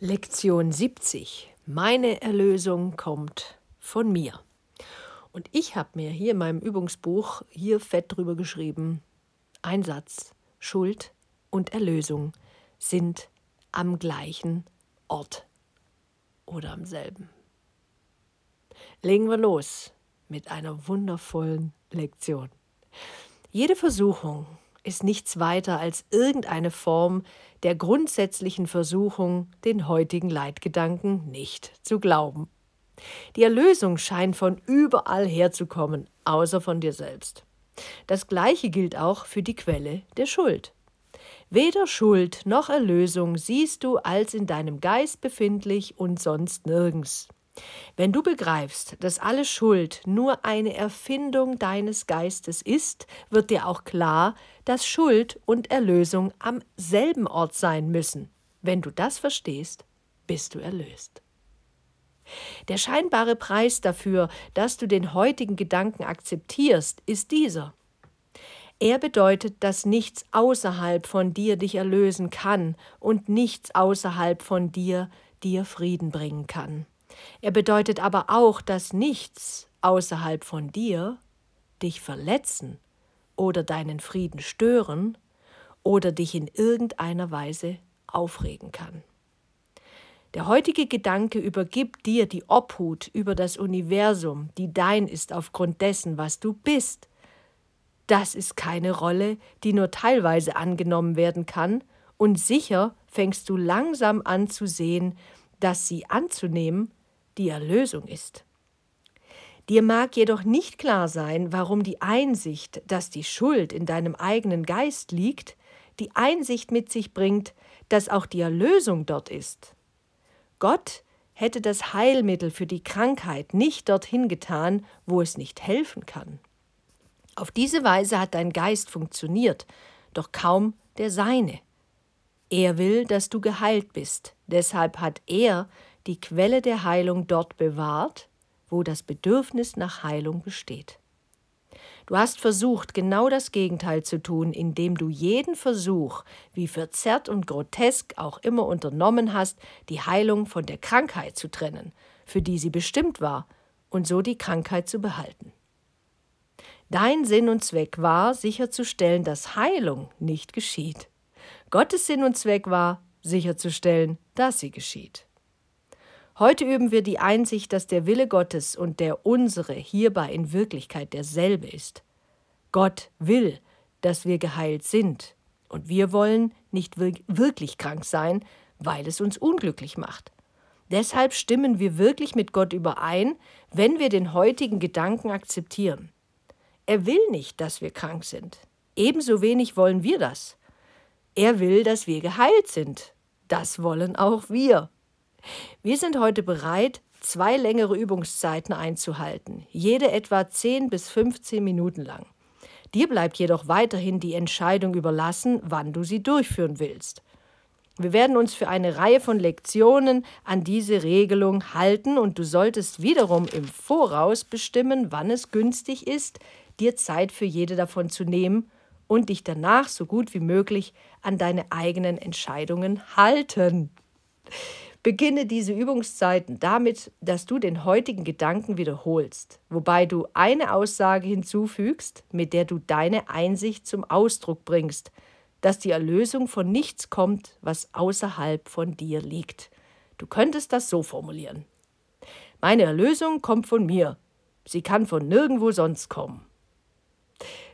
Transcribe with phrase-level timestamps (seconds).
[0.00, 1.52] Lektion 70.
[1.66, 4.38] Meine Erlösung kommt von mir.
[5.32, 9.02] Und ich habe mir hier in meinem Übungsbuch hier fett drüber geschrieben:
[9.60, 11.12] Einsatz, Schuld
[11.50, 12.32] und Erlösung
[12.78, 13.28] sind
[13.72, 14.64] am gleichen
[15.08, 15.48] Ort
[16.46, 17.28] oder am selben.
[19.02, 19.92] Legen wir los
[20.28, 22.50] mit einer wundervollen Lektion.
[23.50, 24.46] Jede Versuchung
[24.88, 27.22] ist nichts weiter als irgendeine Form
[27.62, 32.48] der grundsätzlichen Versuchung, den heutigen Leitgedanken nicht zu glauben.
[33.36, 37.44] Die Erlösung scheint von überall herzukommen, außer von dir selbst.
[38.08, 40.72] Das gleiche gilt auch für die Quelle der Schuld.
[41.50, 47.28] Weder Schuld noch Erlösung siehst du als in deinem Geist befindlich und sonst nirgends.
[47.96, 53.84] Wenn du begreifst, dass alle Schuld nur eine Erfindung deines Geistes ist, wird dir auch
[53.84, 54.34] klar,
[54.64, 58.30] dass Schuld und Erlösung am selben Ort sein müssen.
[58.62, 59.84] Wenn du das verstehst,
[60.26, 61.22] bist du erlöst.
[62.68, 67.74] Der scheinbare Preis dafür, dass du den heutigen Gedanken akzeptierst, ist dieser.
[68.80, 75.10] Er bedeutet, dass nichts außerhalb von dir dich erlösen kann und nichts außerhalb von dir
[75.42, 76.86] dir Frieden bringen kann.
[77.40, 81.18] Er bedeutet aber auch, dass nichts außerhalb von dir
[81.82, 82.78] dich verletzen
[83.36, 85.16] oder deinen Frieden stören
[85.82, 89.02] oder dich in irgendeiner Weise aufregen kann.
[90.34, 96.18] Der heutige Gedanke übergibt dir die Obhut über das Universum, die dein ist aufgrund dessen,
[96.18, 97.08] was du bist.
[98.06, 101.82] Das ist keine Rolle, die nur teilweise angenommen werden kann,
[102.18, 105.16] und sicher fängst du langsam an zu sehen,
[105.60, 106.90] dass sie anzunehmen
[107.38, 108.44] die Erlösung ist.
[109.68, 114.64] Dir mag jedoch nicht klar sein, warum die Einsicht, dass die Schuld in deinem eigenen
[114.64, 115.56] Geist liegt,
[116.00, 117.54] die Einsicht mit sich bringt,
[117.88, 119.74] dass auch die Erlösung dort ist.
[120.58, 121.02] Gott
[121.34, 126.38] hätte das Heilmittel für die Krankheit nicht dorthin getan, wo es nicht helfen kann.
[127.36, 129.66] Auf diese Weise hat dein Geist funktioniert,
[130.14, 131.60] doch kaum der seine.
[132.50, 135.68] Er will, dass du geheilt bist, deshalb hat er
[136.08, 138.28] die Quelle der Heilung dort bewahrt,
[138.68, 140.98] wo das Bedürfnis nach Heilung besteht.
[142.06, 146.24] Du hast versucht, genau das Gegenteil zu tun, indem du jeden Versuch,
[146.54, 149.58] wie verzerrt und grotesk auch immer unternommen hast,
[149.90, 151.92] die Heilung von der Krankheit zu trennen,
[152.24, 153.46] für die sie bestimmt war,
[153.90, 155.52] und so die Krankheit zu behalten.
[156.88, 161.10] Dein Sinn und Zweck war, sicherzustellen, dass Heilung nicht geschieht.
[161.68, 165.27] Gottes Sinn und Zweck war, sicherzustellen, dass sie geschieht.
[166.38, 171.12] Heute üben wir die Einsicht, dass der Wille Gottes und der unsere hierbei in Wirklichkeit
[171.12, 172.04] derselbe ist.
[172.70, 173.58] Gott will,
[174.02, 175.34] dass wir geheilt sind,
[175.68, 178.44] und wir wollen nicht wirklich krank sein,
[178.78, 180.30] weil es uns unglücklich macht.
[180.92, 183.34] Deshalb stimmen wir wirklich mit Gott überein,
[183.72, 186.12] wenn wir den heutigen Gedanken akzeptieren.
[186.86, 188.58] Er will nicht, dass wir krank sind.
[188.94, 190.56] Ebenso wenig wollen wir das.
[191.34, 193.12] Er will, dass wir geheilt sind.
[193.48, 194.88] Das wollen auch wir.
[195.82, 202.26] Wir sind heute bereit, zwei längere Übungszeiten einzuhalten, jede etwa 10 bis 15 Minuten lang.
[202.94, 207.22] Dir bleibt jedoch weiterhin die Entscheidung überlassen, wann du sie durchführen willst.
[208.00, 213.02] Wir werden uns für eine Reihe von Lektionen an diese Regelung halten und du solltest
[213.02, 216.38] wiederum im Voraus bestimmen, wann es günstig ist,
[216.78, 218.70] dir Zeit für jede davon zu nehmen
[219.08, 223.90] und dich danach so gut wie möglich an deine eigenen Entscheidungen halten.
[225.08, 232.24] Beginne diese Übungszeiten damit, dass du den heutigen Gedanken wiederholst, wobei du eine Aussage hinzufügst,
[232.30, 235.10] mit der du deine Einsicht zum Ausdruck bringst,
[235.62, 239.70] dass die Erlösung von nichts kommt, was außerhalb von dir liegt.
[240.18, 241.64] Du könntest das so formulieren.
[242.60, 244.18] Meine Erlösung kommt von mir.
[244.66, 246.44] Sie kann von nirgendwo sonst kommen.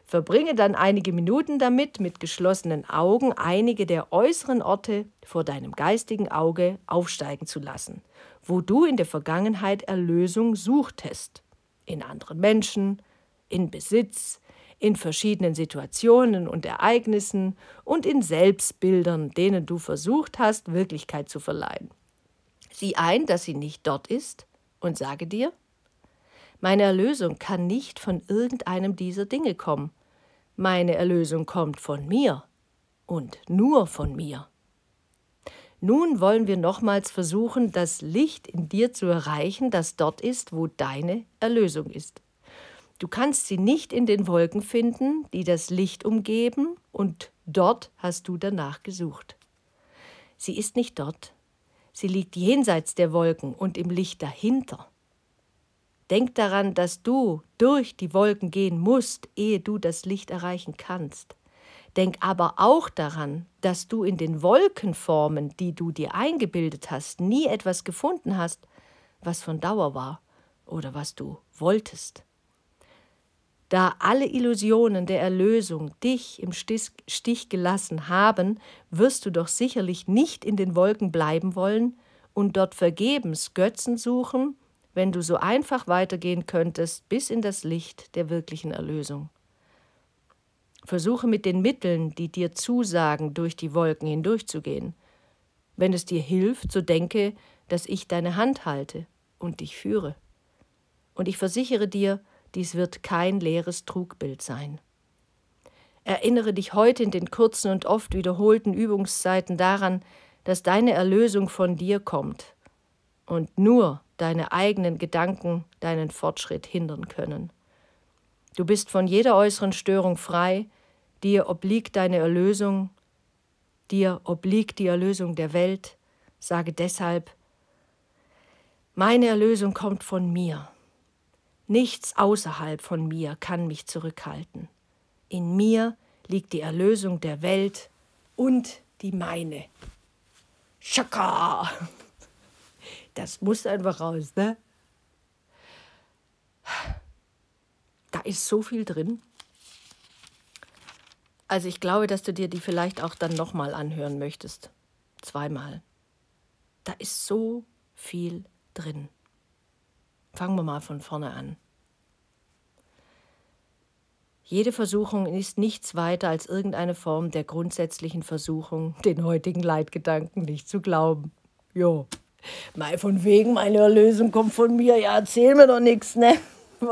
[0.06, 6.30] Verbringe dann einige Minuten damit, mit geschlossenen Augen einige der äußeren Orte vor deinem geistigen
[6.30, 8.02] Auge aufsteigen zu lassen,
[8.42, 11.42] wo du in der Vergangenheit Erlösung suchtest.
[11.86, 13.00] In anderen Menschen,
[13.48, 14.40] in Besitz,
[14.78, 21.90] in verschiedenen Situationen und Ereignissen und in Selbstbildern, denen du versucht hast, Wirklichkeit zu verleihen.
[22.70, 24.46] Sieh ein, dass sie nicht dort ist
[24.80, 25.52] und sage dir,
[26.64, 29.90] meine Erlösung kann nicht von irgendeinem dieser Dinge kommen.
[30.56, 32.44] Meine Erlösung kommt von mir
[33.04, 34.48] und nur von mir.
[35.82, 40.66] Nun wollen wir nochmals versuchen, das Licht in dir zu erreichen, das dort ist, wo
[40.66, 42.22] deine Erlösung ist.
[42.98, 48.26] Du kannst sie nicht in den Wolken finden, die das Licht umgeben, und dort hast
[48.26, 49.36] du danach gesucht.
[50.38, 51.34] Sie ist nicht dort,
[51.92, 54.88] sie liegt jenseits der Wolken und im Licht dahinter.
[56.10, 61.34] Denk daran, dass du durch die Wolken gehen musst, ehe du das Licht erreichen kannst.
[61.96, 67.46] Denk aber auch daran, dass du in den Wolkenformen, die du dir eingebildet hast, nie
[67.46, 68.66] etwas gefunden hast,
[69.22, 70.20] was von Dauer war
[70.66, 72.24] oder was du wolltest.
[73.68, 78.60] Da alle Illusionen der Erlösung dich im Stich gelassen haben,
[78.90, 81.98] wirst du doch sicherlich nicht in den Wolken bleiben wollen
[82.34, 84.56] und dort vergebens Götzen suchen,
[84.94, 89.28] wenn du so einfach weitergehen könntest bis in das Licht der wirklichen Erlösung.
[90.84, 94.94] Versuche mit den Mitteln, die dir zusagen, durch die Wolken hindurchzugehen.
[95.76, 97.34] Wenn es dir hilft, so denke,
[97.68, 99.06] dass ich deine Hand halte
[99.38, 100.14] und dich führe.
[101.14, 102.20] Und ich versichere dir,
[102.54, 104.80] dies wird kein leeres Trugbild sein.
[106.04, 110.02] Erinnere dich heute in den kurzen und oft wiederholten Übungszeiten daran,
[110.44, 112.54] dass deine Erlösung von dir kommt
[113.24, 117.50] und nur deine eigenen Gedanken deinen Fortschritt hindern können.
[118.56, 120.64] Du bist von jeder äußeren Störung frei,
[121.22, 122.88] dir obliegt deine Erlösung,
[123.90, 125.98] dir obliegt die Erlösung der Welt.
[126.40, 127.30] Sage deshalb,
[128.94, 130.70] meine Erlösung kommt von mir.
[131.66, 134.70] Nichts außerhalb von mir kann mich zurückhalten.
[135.28, 135.98] In mir
[136.28, 137.90] liegt die Erlösung der Welt
[138.36, 139.66] und die meine.
[140.80, 141.70] Schaka!
[143.14, 144.56] Das muss einfach raus, ne?
[148.10, 149.22] Da ist so viel drin.
[151.48, 154.70] Also ich glaube, dass du dir die vielleicht auch dann nochmal anhören möchtest.
[155.22, 155.82] Zweimal.
[156.84, 157.64] Da ist so
[157.94, 158.44] viel
[158.74, 159.08] drin.
[160.32, 161.56] Fangen wir mal von vorne an.
[164.42, 170.68] Jede Versuchung ist nichts weiter als irgendeine Form der grundsätzlichen Versuchung, den heutigen Leitgedanken nicht
[170.68, 171.32] zu glauben.
[171.72, 172.06] Jo.
[172.76, 174.98] Mal von wegen, meine Erlösung kommt von mir.
[174.98, 176.34] Ja, erzähl mir doch nichts, ne?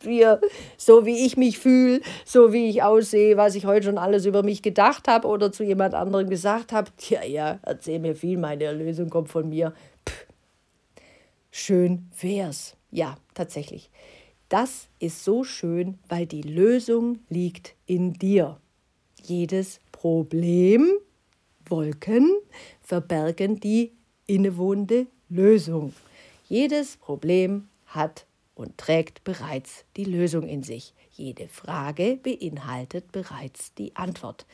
[0.00, 0.40] Wir,
[0.76, 4.44] so wie ich mich fühle, so wie ich aussehe, was ich heute schon alles über
[4.44, 6.88] mich gedacht habe oder zu jemand anderem gesagt habe.
[6.96, 9.72] Tja, ja, erzähl mir viel, meine Erlösung kommt von mir.
[10.08, 10.26] Pff.
[11.50, 12.76] Schön wär's.
[12.92, 13.90] Ja, tatsächlich.
[14.48, 18.58] Das ist so schön, weil die Lösung liegt in dir.
[19.22, 20.90] Jedes Problem,
[21.68, 22.30] Wolken,
[22.80, 23.92] verbergen die
[24.28, 25.92] innewohnende Lösung.
[26.48, 30.94] Jedes Problem hat und trägt bereits die Lösung in sich.
[31.10, 34.46] Jede Frage beinhaltet bereits die Antwort.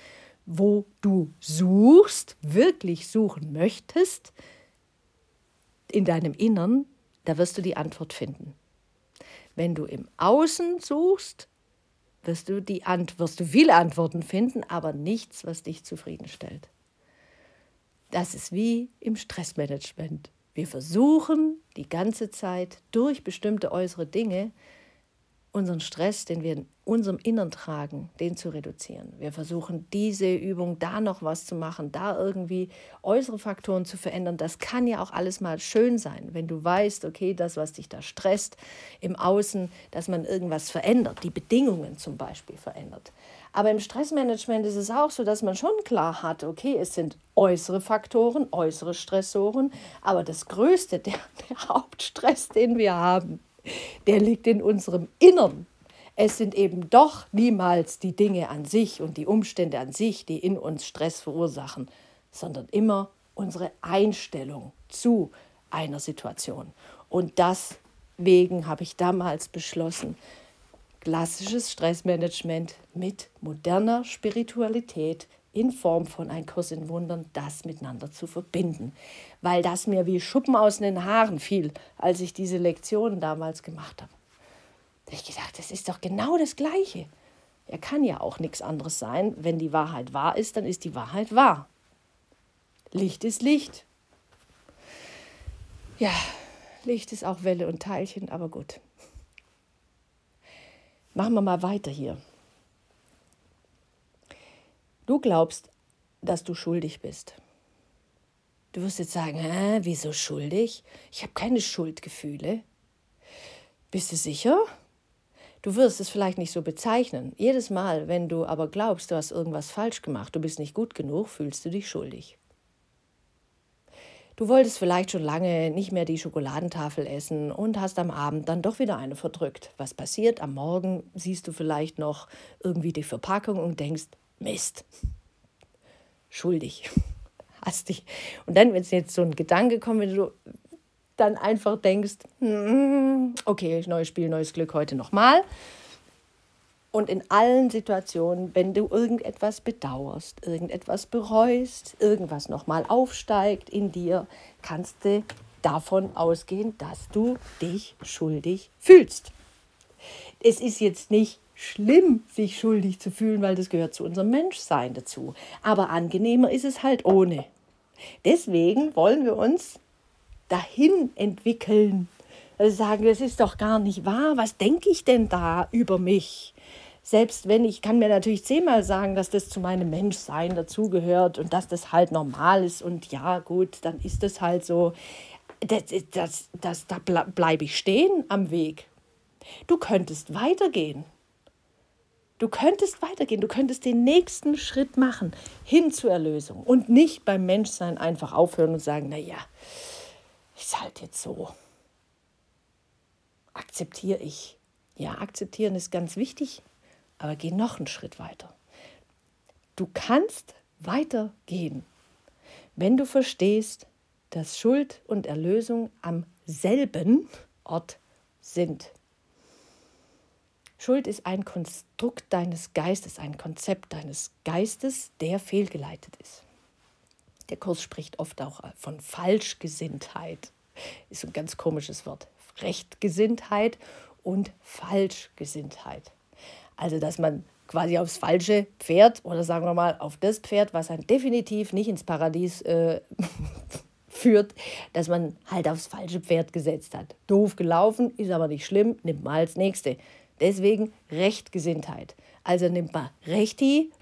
[0.46, 4.32] Wo du suchst, wirklich suchen möchtest,
[5.90, 6.86] in deinem Innern,
[7.24, 8.54] da wirst du die Antwort finden.
[9.56, 11.48] Wenn du im Außen suchst,
[12.24, 16.68] wirst du, die Ant wirst du viele Antworten finden, aber nichts, was dich zufriedenstellt.
[18.14, 20.30] Das ist wie im Stressmanagement.
[20.54, 24.52] Wir versuchen die ganze Zeit durch bestimmte äußere Dinge
[25.54, 29.12] unseren Stress, den wir in unserem Innern tragen, den zu reduzieren.
[29.18, 32.68] Wir versuchen diese Übung da noch was zu machen, da irgendwie
[33.04, 34.36] äußere Faktoren zu verändern.
[34.36, 37.88] Das kann ja auch alles mal schön sein, wenn du weißt, okay, das, was dich
[37.88, 38.56] da stresst
[39.00, 43.12] im Außen, dass man irgendwas verändert, die Bedingungen zum Beispiel verändert.
[43.52, 47.16] Aber im Stressmanagement ist es auch so, dass man schon klar hat, okay, es sind
[47.36, 49.72] äußere Faktoren, äußere Stressoren,
[50.02, 51.14] aber das Größte, der,
[51.48, 53.38] der Hauptstress, den wir haben,
[54.06, 55.66] der liegt in unserem Innern.
[56.16, 60.38] Es sind eben doch niemals die Dinge an sich und die Umstände an sich, die
[60.38, 61.88] in uns Stress verursachen,
[62.30, 65.30] sondern immer unsere Einstellung zu
[65.70, 66.72] einer Situation.
[67.08, 70.16] Und deswegen habe ich damals beschlossen,
[71.00, 78.26] klassisches Stressmanagement mit moderner Spiritualität in Form von ein Kurs in Wundern, das miteinander zu
[78.26, 78.92] verbinden.
[79.40, 84.02] Weil das mir wie Schuppen aus den Haaren fiel, als ich diese Lektionen damals gemacht
[84.02, 84.12] habe.
[85.06, 87.06] Da habe ich gedacht, das ist doch genau das Gleiche.
[87.66, 89.34] Er kann ja auch nichts anderes sein.
[89.36, 91.68] Wenn die Wahrheit wahr ist, dann ist die Wahrheit wahr.
[92.92, 93.84] Licht ist Licht.
[95.98, 96.12] Ja,
[96.84, 98.80] Licht ist auch Welle und Teilchen, aber gut.
[101.14, 102.16] Machen wir mal weiter hier.
[105.06, 105.68] Du glaubst,
[106.22, 107.34] dass du schuldig bist.
[108.72, 110.82] Du wirst jetzt sagen, Hä, wieso schuldig?
[111.12, 112.62] Ich habe keine Schuldgefühle.
[113.90, 114.58] Bist du sicher?
[115.60, 117.32] Du wirst es vielleicht nicht so bezeichnen.
[117.36, 120.94] Jedes Mal, wenn du aber glaubst, du hast irgendwas falsch gemacht, du bist nicht gut
[120.94, 122.38] genug, fühlst du dich schuldig.
[124.36, 128.62] Du wolltest vielleicht schon lange nicht mehr die Schokoladentafel essen und hast am Abend dann
[128.62, 129.70] doch wieder eine verdrückt.
[129.76, 130.40] Was passiert?
[130.40, 132.28] Am Morgen siehst du vielleicht noch
[132.60, 134.84] irgendwie die Verpackung und denkst, Mist.
[136.28, 136.90] Schuldig.
[137.64, 138.04] hast dich.
[138.46, 140.30] Und dann, wenn es jetzt so ein Gedanke kommt, wenn du
[141.16, 145.42] dann einfach denkst, hm, okay, neues Spiel, neues Glück, heute nochmal.
[146.90, 154.26] Und in allen Situationen, wenn du irgendetwas bedauerst, irgendetwas bereust, irgendwas nochmal aufsteigt in dir,
[154.62, 155.24] kannst du
[155.62, 159.32] davon ausgehen, dass du dich schuldig fühlst.
[160.40, 164.94] Es ist jetzt nicht schlimm, sich schuldig zu fühlen, weil das gehört zu unserem Menschsein
[164.94, 165.34] dazu.
[165.62, 167.44] Aber angenehmer ist es halt ohne.
[168.24, 169.78] Deswegen wollen wir uns
[170.48, 172.08] dahin entwickeln.
[172.58, 174.36] Also sagen, das ist doch gar nicht wahr.
[174.36, 176.54] Was denke ich denn da über mich?
[177.02, 181.52] Selbst wenn ich kann mir natürlich zehnmal sagen, dass das zu meinem Menschsein dazugehört und
[181.52, 184.94] dass das halt normal ist und ja, gut, dann ist das halt so.
[185.60, 188.86] Das, das, das, da bleibe ich stehen am Weg.
[189.66, 191.04] Du könntest weitergehen.
[192.44, 195.32] Du könntest weitergehen, du könntest den nächsten Schritt machen
[195.64, 199.38] hin zur Erlösung und nicht beim Menschsein einfach aufhören und sagen, naja,
[200.54, 201.54] ist halt jetzt so.
[203.54, 204.58] Akzeptiere ich.
[204.94, 206.60] Ja, akzeptieren ist ganz wichtig,
[207.16, 208.54] aber geh noch einen Schritt weiter.
[209.74, 211.82] Du kannst weitergehen,
[212.76, 213.86] wenn du verstehst,
[214.28, 217.26] dass Schuld und Erlösung am selben
[217.64, 217.96] Ort
[218.42, 218.90] sind.
[220.78, 226.42] Schuld ist ein Konstrukt deines Geistes, ein Konzept deines Geistes, der fehlgeleitet ist.
[227.48, 230.50] Der Kurs spricht oft auch von Falschgesinntheit.
[231.10, 232.26] Ist ein ganz komisches Wort.
[232.60, 233.78] Rechtgesinntheit
[234.22, 236.12] und Falschgesinntheit.
[236.76, 240.90] Also, dass man quasi aufs falsche Pferd oder sagen wir mal auf das Pferd, was
[240.90, 243.00] einen definitiv nicht ins Paradies äh,
[244.08, 244.54] führt,
[244.92, 247.14] dass man halt aufs falsche Pferd gesetzt hat.
[247.26, 249.96] Doof gelaufen, ist aber nicht schlimm, nimmt mal als nächste.
[250.40, 252.14] Deswegen Rechtgesinntheit.
[252.42, 253.92] Also nimmt man Rechti.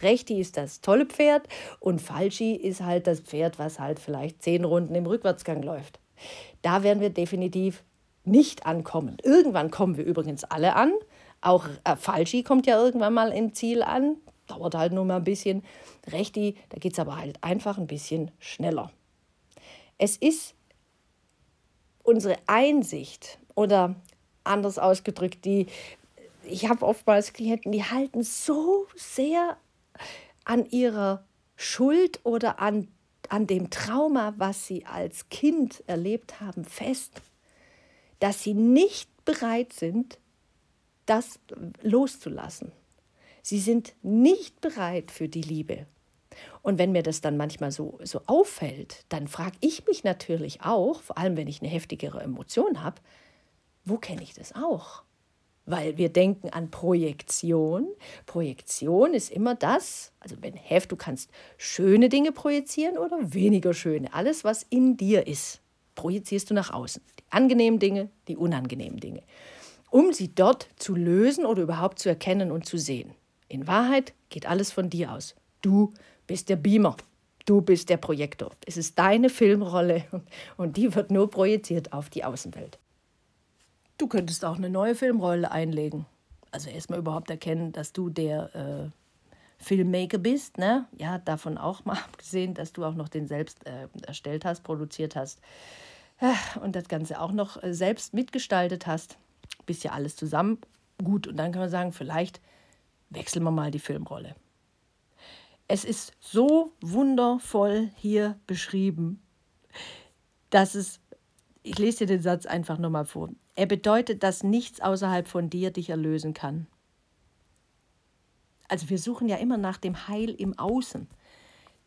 [0.00, 1.48] Rechti ist das tolle Pferd
[1.80, 6.00] und Falschi ist halt das Pferd, was halt vielleicht zehn Runden im Rückwärtsgang läuft.
[6.62, 7.82] Da werden wir definitiv
[8.24, 9.16] nicht ankommen.
[9.22, 10.92] Irgendwann kommen wir übrigens alle an.
[11.40, 14.16] Auch äh, Falschi kommt ja irgendwann mal im Ziel an.
[14.46, 15.62] Dauert halt nur mal ein bisschen.
[16.08, 18.90] Rechti, da geht es aber halt einfach ein bisschen schneller.
[19.98, 20.54] Es ist
[22.02, 23.96] unsere Einsicht oder
[24.46, 25.66] anders ausgedrückt, die,
[26.44, 29.56] ich habe oftmals Klienten, die halten so sehr
[30.44, 31.24] an ihrer
[31.56, 32.88] Schuld oder an,
[33.28, 37.12] an dem Trauma, was sie als Kind erlebt haben, fest,
[38.20, 40.18] dass sie nicht bereit sind,
[41.06, 41.38] das
[41.82, 42.72] loszulassen.
[43.42, 45.86] Sie sind nicht bereit für die Liebe.
[46.62, 51.00] Und wenn mir das dann manchmal so, so auffällt, dann frage ich mich natürlich auch,
[51.00, 53.00] vor allem wenn ich eine heftigere Emotion habe,
[53.86, 55.02] wo kenne ich das auch?
[55.64, 57.88] Weil wir denken an Projektion.
[58.26, 64.12] Projektion ist immer das, also wenn Heft, du kannst schöne Dinge projizieren oder weniger schöne.
[64.12, 65.60] Alles, was in dir ist,
[65.94, 67.02] projizierst du nach außen.
[67.18, 69.22] Die angenehmen Dinge, die unangenehmen Dinge.
[69.90, 73.12] Um sie dort zu lösen oder überhaupt zu erkennen und zu sehen.
[73.48, 75.34] In Wahrheit geht alles von dir aus.
[75.62, 75.92] Du
[76.26, 76.96] bist der Beamer.
[77.44, 78.50] Du bist der Projektor.
[78.66, 80.04] Es ist deine Filmrolle
[80.56, 82.78] und die wird nur projiziert auf die Außenwelt.
[83.98, 86.06] Du könntest auch eine neue Filmrolle einlegen.
[86.50, 88.90] Also erstmal überhaupt erkennen, dass du der äh,
[89.58, 90.58] Filmmaker bist.
[90.58, 90.86] Ne?
[90.96, 95.16] Ja, davon auch mal abgesehen, dass du auch noch den selbst äh, erstellt hast, produziert
[95.16, 95.40] hast
[96.20, 99.16] äh, und das Ganze auch noch äh, selbst mitgestaltet hast.
[99.64, 100.58] Bist ja alles zusammen.
[101.02, 102.40] Gut, und dann kann man sagen, vielleicht
[103.10, 104.34] wechseln wir mal die Filmrolle.
[105.68, 109.20] Es ist so wundervoll hier beschrieben,
[110.50, 111.00] dass es,
[111.62, 115.70] ich lese dir den Satz einfach nochmal vor, er bedeutet, dass nichts außerhalb von dir
[115.70, 116.66] dich erlösen kann.
[118.68, 121.08] Also wir suchen ja immer nach dem Heil im Außen.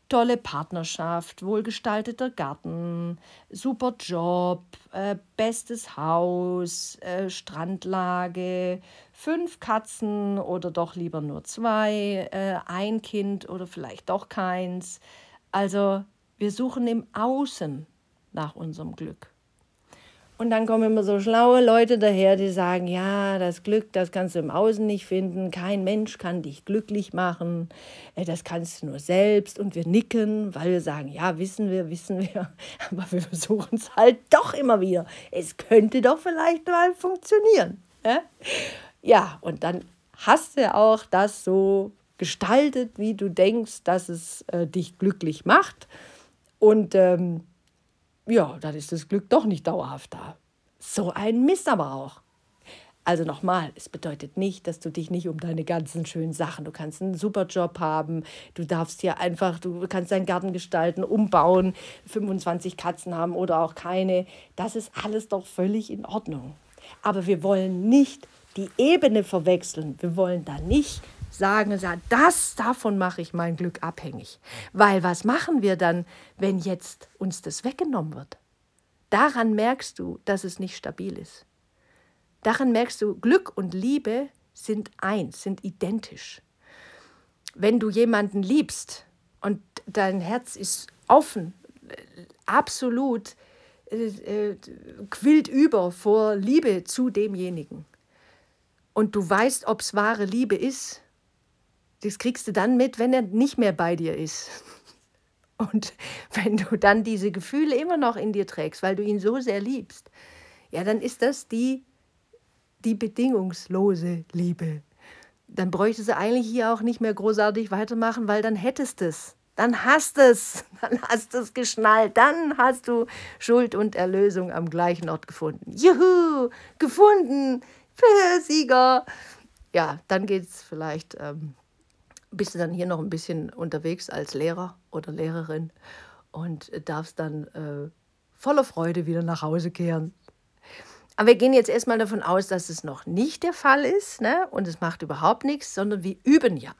[0.07, 3.19] Tolle Partnerschaft, wohlgestalteter Garten,
[3.51, 12.55] super Job, äh, bestes Haus, äh, Strandlage, fünf Katzen oder doch lieber nur zwei, äh,
[12.65, 14.99] ein Kind oder vielleicht doch keins.
[15.51, 16.03] Also
[16.39, 17.85] wir suchen im Außen
[18.31, 19.31] nach unserem Glück.
[20.39, 24.35] Und dann kommen immer so schlaue Leute daher, die sagen, ja, das Glück, das kannst
[24.35, 27.67] du im Außen nicht finden, kein Mensch kann dich glücklich machen,
[28.15, 29.59] äh, das kannst du nur selbst.
[29.59, 32.53] Und wir nicken, weil wir sagen, ja, wissen wir, wissen wir,
[32.89, 35.05] aber wir versuchen es halt doch immer wieder.
[35.29, 37.83] Es könnte doch vielleicht mal funktionieren.
[39.01, 39.83] Ja, und dann
[40.15, 45.89] hast du auch das so gestaltet, wie du denkst, dass es äh, dich glücklich macht.
[46.59, 47.41] Und ähm,
[48.29, 50.37] ja, dann ist das Glück doch nicht dauerhaft da.
[50.79, 52.21] So ein Mist aber auch.
[53.05, 56.71] Also nochmal, es bedeutet nicht, dass du dich nicht um deine ganzen schönen Sachen, du
[56.71, 61.73] kannst einen super Job haben, du darfst hier einfach, du kannst deinen Garten gestalten, umbauen,
[62.05, 64.27] 25 Katzen haben oder auch keine.
[64.55, 66.53] Das ist alles doch völlig in Ordnung.
[67.01, 69.95] Aber wir wollen nicht die Ebene verwechseln.
[69.99, 71.01] Wir wollen da nicht
[71.39, 71.77] sagen,
[72.09, 74.39] das davon mache ich mein Glück abhängig.
[74.73, 76.05] Weil was machen wir dann,
[76.37, 78.37] wenn jetzt uns das weggenommen wird?
[79.09, 81.45] Daran merkst du, dass es nicht stabil ist.
[82.43, 86.41] Daran merkst du, Glück und Liebe sind eins, sind identisch.
[87.55, 89.05] Wenn du jemanden liebst
[89.41, 91.53] und dein Herz ist offen,
[92.45, 93.35] absolut
[93.89, 94.05] äh,
[94.51, 94.57] äh,
[95.09, 97.85] quillt über vor Liebe zu demjenigen
[98.93, 101.01] und du weißt, ob es wahre Liebe ist,
[102.03, 104.49] das kriegst du dann mit, wenn er nicht mehr bei dir ist.
[105.57, 105.93] Und
[106.33, 109.59] wenn du dann diese Gefühle immer noch in dir trägst, weil du ihn so sehr
[109.59, 110.09] liebst,
[110.71, 111.83] ja, dann ist das die
[112.85, 114.81] die bedingungslose Liebe.
[115.47, 119.35] Dann bräuchtest du eigentlich hier auch nicht mehr großartig weitermachen, weil dann hättest es.
[119.55, 123.05] Dann hast es, dann hast es geschnallt, dann hast du
[123.39, 125.71] Schuld und Erlösung am gleichen Ort gefunden.
[125.75, 127.61] Juhu, gefunden,
[128.47, 129.05] Sieger.
[129.73, 131.55] Ja, dann geht es vielleicht, ähm,
[132.31, 135.71] bist du dann hier noch ein bisschen unterwegs als Lehrer oder Lehrerin
[136.31, 137.89] und darfst dann äh,
[138.37, 140.13] voller Freude wieder nach Hause kehren.
[141.15, 144.47] Aber wir gehen jetzt erstmal davon aus, dass es noch nicht der Fall ist ne?
[144.51, 146.71] und es macht überhaupt nichts, sondern wir üben ja.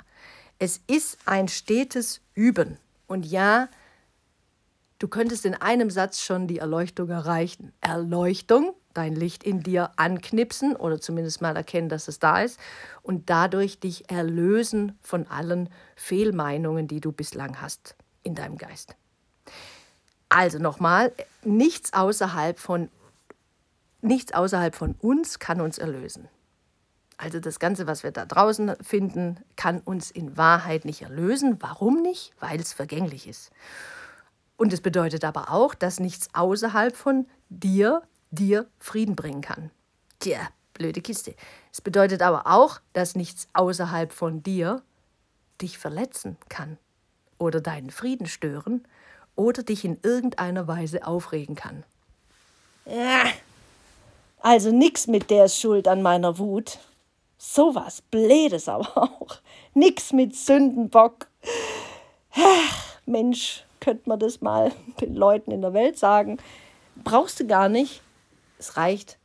[0.60, 2.78] Es ist ein stetes Üben.
[3.08, 3.68] Und ja,
[4.98, 7.74] du könntest in einem Satz schon die Erleuchtung erreichen.
[7.82, 12.60] Erleuchtung, dein Licht in dir anknipsen oder zumindest mal erkennen, dass es da ist
[13.02, 18.96] und dadurch dich erlösen von allen Fehlmeinungen, die du bislang hast in deinem Geist.
[20.30, 22.90] Also nochmal, nichts außerhalb von
[24.02, 26.30] Nichts außerhalb von uns kann uns erlösen.
[27.18, 31.58] Also das Ganze, was wir da draußen finden, kann uns in Wahrheit nicht erlösen.
[31.60, 32.32] Warum nicht?
[32.40, 33.52] Weil es vergänglich ist.
[34.56, 39.72] Und es bedeutet aber auch, dass nichts außerhalb von dir dir Frieden bringen kann.
[40.20, 41.36] Tja, blöde Kiste.
[41.72, 44.82] Es bedeutet aber auch, dass nichts außerhalb von dir
[45.62, 46.78] dich verletzen kann
[47.38, 48.86] oder deinen Frieden stören
[49.36, 51.84] oder dich in irgendeiner Weise aufregen kann.
[54.40, 56.80] Also nix mit der ist schuld an meiner Wut.
[57.38, 59.38] Sowas Blädes aber auch.
[59.74, 61.28] Nix mit Sündenbock.
[63.06, 66.38] Mensch, könnte man das mal den Leuten in der Welt sagen.
[67.04, 68.02] Brauchst du gar nicht.
[68.60, 69.18] Es reicht,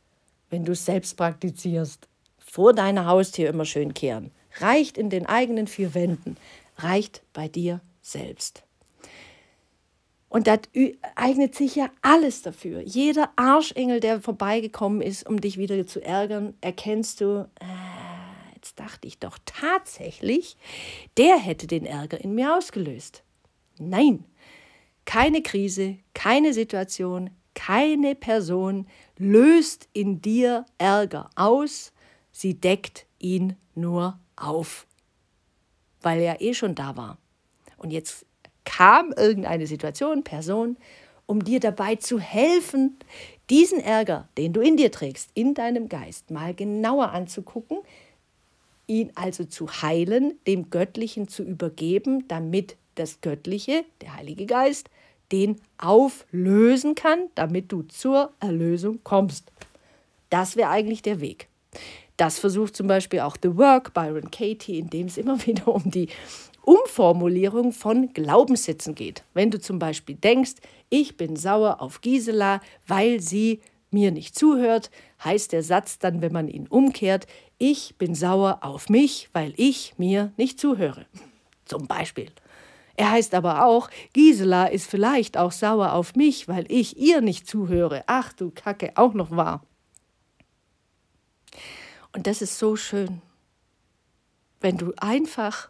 [0.49, 2.07] wenn du es selbst praktizierst.
[2.39, 4.31] Vor deiner Haustür immer schön kehren.
[4.59, 6.37] Reicht in den eigenen vier Wänden.
[6.77, 8.63] Reicht bei dir selbst.
[10.29, 10.57] Und da
[11.15, 12.81] eignet sich ja alles dafür.
[12.81, 19.07] Jeder Arschengel, der vorbeigekommen ist, um dich wieder zu ärgern, erkennst du, äh, jetzt dachte
[19.07, 20.57] ich doch tatsächlich,
[21.17, 23.23] der hätte den Ärger in mir ausgelöst.
[23.77, 24.25] Nein,
[25.05, 28.85] keine Krise, keine Situation, keine Person
[29.17, 31.91] löst in dir Ärger aus,
[32.31, 34.85] sie deckt ihn nur auf,
[36.01, 37.17] weil er eh schon da war.
[37.77, 38.25] Und jetzt
[38.65, 40.77] kam irgendeine Situation, Person,
[41.25, 42.97] um dir dabei zu helfen,
[43.49, 47.79] diesen Ärger, den du in dir trägst, in deinem Geist mal genauer anzugucken,
[48.87, 54.89] ihn also zu heilen, dem Göttlichen zu übergeben, damit das Göttliche, der Heilige Geist,
[55.31, 59.51] den auflösen kann, damit du zur Erlösung kommst.
[60.29, 61.47] Das wäre eigentlich der Weg.
[62.17, 65.89] Das versucht zum Beispiel auch The Work, Byron Katie, in dem es immer wieder um
[65.89, 66.09] die
[66.61, 69.23] Umformulierung von Glaubenssätzen geht.
[69.33, 70.53] Wenn du zum Beispiel denkst,
[70.89, 73.61] ich bin sauer auf Gisela, weil sie
[73.91, 74.89] mir nicht zuhört,
[75.23, 79.93] heißt der Satz dann, wenn man ihn umkehrt, ich bin sauer auf mich, weil ich
[79.97, 81.05] mir nicht zuhöre.
[81.65, 82.31] Zum Beispiel.
[82.97, 87.47] Er heißt aber auch, Gisela ist vielleicht auch sauer auf mich, weil ich ihr nicht
[87.47, 88.03] zuhöre.
[88.07, 89.65] Ach du Kacke, auch noch wahr.
[92.13, 93.21] Und das ist so schön,
[94.61, 95.69] wenn du einfach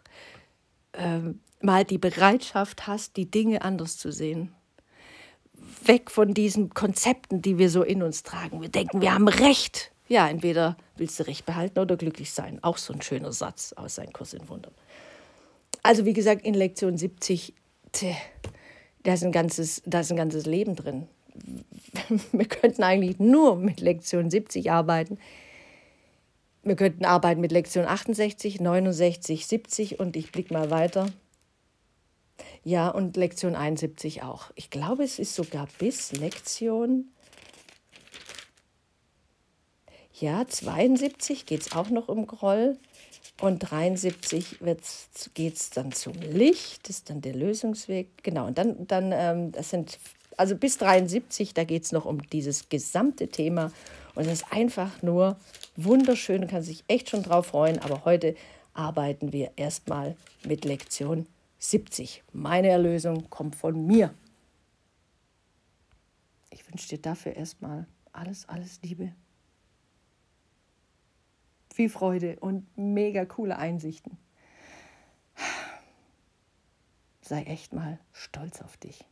[0.92, 1.20] äh,
[1.60, 4.54] mal die Bereitschaft hast, die Dinge anders zu sehen.
[5.84, 8.62] Weg von diesen Konzepten, die wir so in uns tragen.
[8.62, 9.90] Wir denken, wir haben Recht.
[10.08, 12.62] Ja, entweder willst du Recht behalten oder glücklich sein.
[12.62, 14.72] Auch so ein schöner Satz aus seinem Kurs in Wundern.
[15.86, 17.54] Also wie gesagt, in Lektion 70,
[17.92, 18.06] tch,
[19.04, 21.06] da ist ein ganzes, da ist ein ganzes Leben drin.
[22.32, 25.16] Wir könnten eigentlich nur mit Lektion 70 arbeiten.
[26.64, 31.06] Wir könnten arbeiten mit Lektion 68, 69, 70 und ich blicke mal weiter.
[32.64, 34.50] Ja, und Lektion 71 auch.
[34.56, 37.12] Ich glaube, es ist sogar bis Lektion.
[40.18, 42.78] Ja, 72 geht es auch noch um Groll.
[43.42, 44.60] Und 73
[45.34, 48.08] geht es dann zum Licht, das ist dann der Lösungsweg.
[48.22, 49.98] Genau, und dann, dann ähm, das sind,
[50.38, 53.72] also bis 73, da geht es noch um dieses gesamte Thema.
[54.14, 55.36] Und es ist einfach nur
[55.76, 57.78] wunderschön, man kann sich echt schon drauf freuen.
[57.80, 58.36] Aber heute
[58.72, 61.26] arbeiten wir erstmal mit Lektion
[61.58, 62.22] 70.
[62.32, 64.14] Meine Erlösung kommt von mir.
[66.48, 69.12] Ich wünsche dir dafür erstmal alles, alles Liebe
[71.76, 74.16] viel Freude und mega coole Einsichten.
[77.20, 79.04] Sei echt mal stolz auf dich.